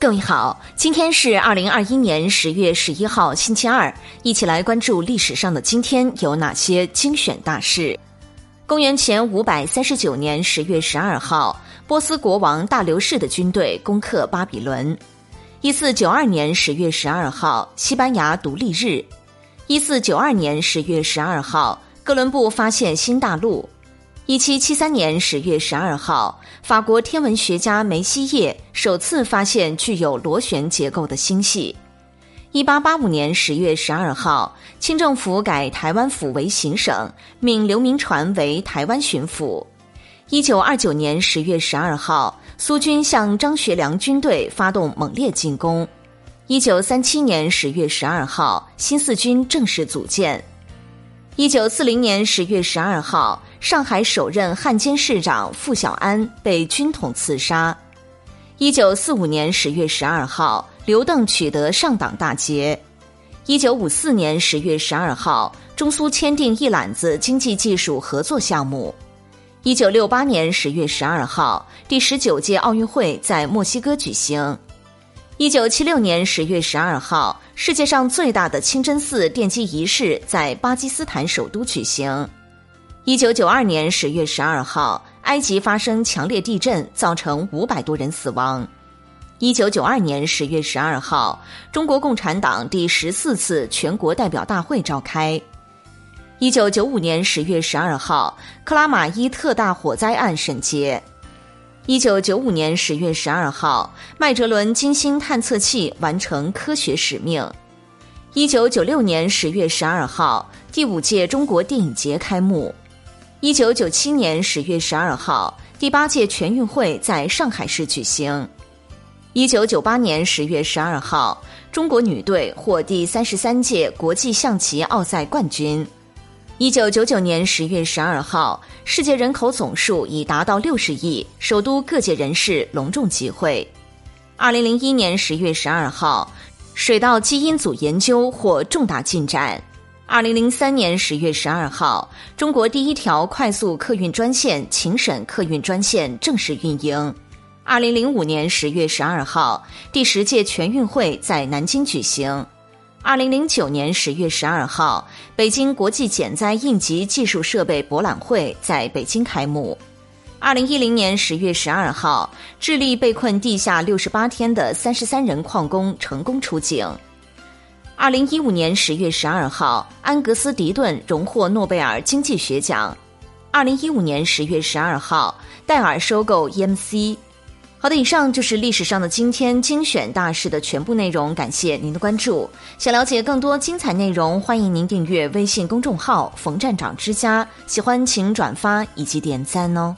[0.00, 8.00] 各位好，今天是二零二一年十月十一号，星期二，一起来关注历史上的今天有哪些精选大事。
[8.64, 11.54] 公元前五百三十九年十月十二号，
[11.86, 14.96] 波斯国王大流士的军队攻克巴比伦。
[15.60, 19.04] 一四九二年十月十二号，西班牙独立日。
[19.66, 23.68] 一四九二年十月十二号，哥伦布发现新大陆。
[24.30, 31.74] 一七七三年十月十二号，法国天文学家梅西叶首次发现具有螺旋结构的星系。
[32.52, 39.66] 一八八五年十月十二号，清政府改台湾府为行省，命刘铭传为台湾巡抚。
[40.28, 45.84] 一九二九年十月十二号，苏军向张学良军队发动猛烈进攻。
[46.46, 50.40] 一九三七年十月十二号，新四军正式组建。
[51.36, 57.76] 一九四零年十月十二号，上海首任汉奸市长傅小安被军统刺杀。
[58.56, 62.78] 一九四五年十月十二号，刘邓取得上党大捷。
[63.44, 68.94] 一九五四年十月十二号，中苏签订一揽子经济技术合作项目。
[69.62, 74.58] 一九六八年十月十二号，第十九届奥运会在墨西哥举行。
[75.36, 82.28] 一九七六年十月十二号，世界上最大的清真寺奠基仪式在巴基斯坦首都举行。
[83.10, 88.64] 一九九二年十月十二号，埃及发生强烈地震，造成五百多人死亡。
[89.40, 95.42] 一九九二年十月十二号，中国共产党第十四次全国代表大会召开。
[96.38, 101.02] 一九九五年十月十二号，克拉玛依特大火灾案审结。
[101.86, 107.44] 一九九五年十月十二号，麦哲伦金星探测器完成科学使命。
[108.34, 112.72] 一九九六年十月十二号，第五届中国电影节开幕。
[113.42, 118.46] 一九九七年十月十二号，第八届全运会在上海市举行。
[119.32, 125.86] 一九九八年十月十二号，中国女队获第三十三届国际象棋奥赛冠军。
[126.58, 133.66] 一九九九年十月十二号，世界人口总数已达到六十亿，首都各界人士隆重集会。
[134.36, 136.30] 二零零一年十月十二号，
[136.74, 139.58] 水稻基因组研究获重大进展。
[140.12, 147.14] 二零零三年十月十二号，中国第一条快速客运专线秦沈客运专线正式运营。
[147.62, 152.44] 二零零五年十月十二号，第十届全运会在南京举行。
[153.02, 155.06] 二零零九年十月十二号，
[155.36, 159.78] 北京国际减灾应急技术设备博览会在北京开幕。
[160.40, 162.28] 二零一零年十月十二号，
[162.58, 166.84] 智利被困地下六十八天的三十三人矿工成功出境。
[168.00, 172.96] 二零一五年十月十二号，安格斯·迪顿荣获诺贝尔经济学奖。
[173.50, 177.14] 二零一五年十月十二号，戴尔收购 EMC。
[177.78, 182.48] 好的，以上就是历史上的今天精选大事的全部内容，感谢您的关注。
[182.78, 187.46] 想了解更多精彩内容，欢迎您订阅微信公众号“冯站长之家”。
[187.68, 189.94] 喜欢请转发以及点赞哦。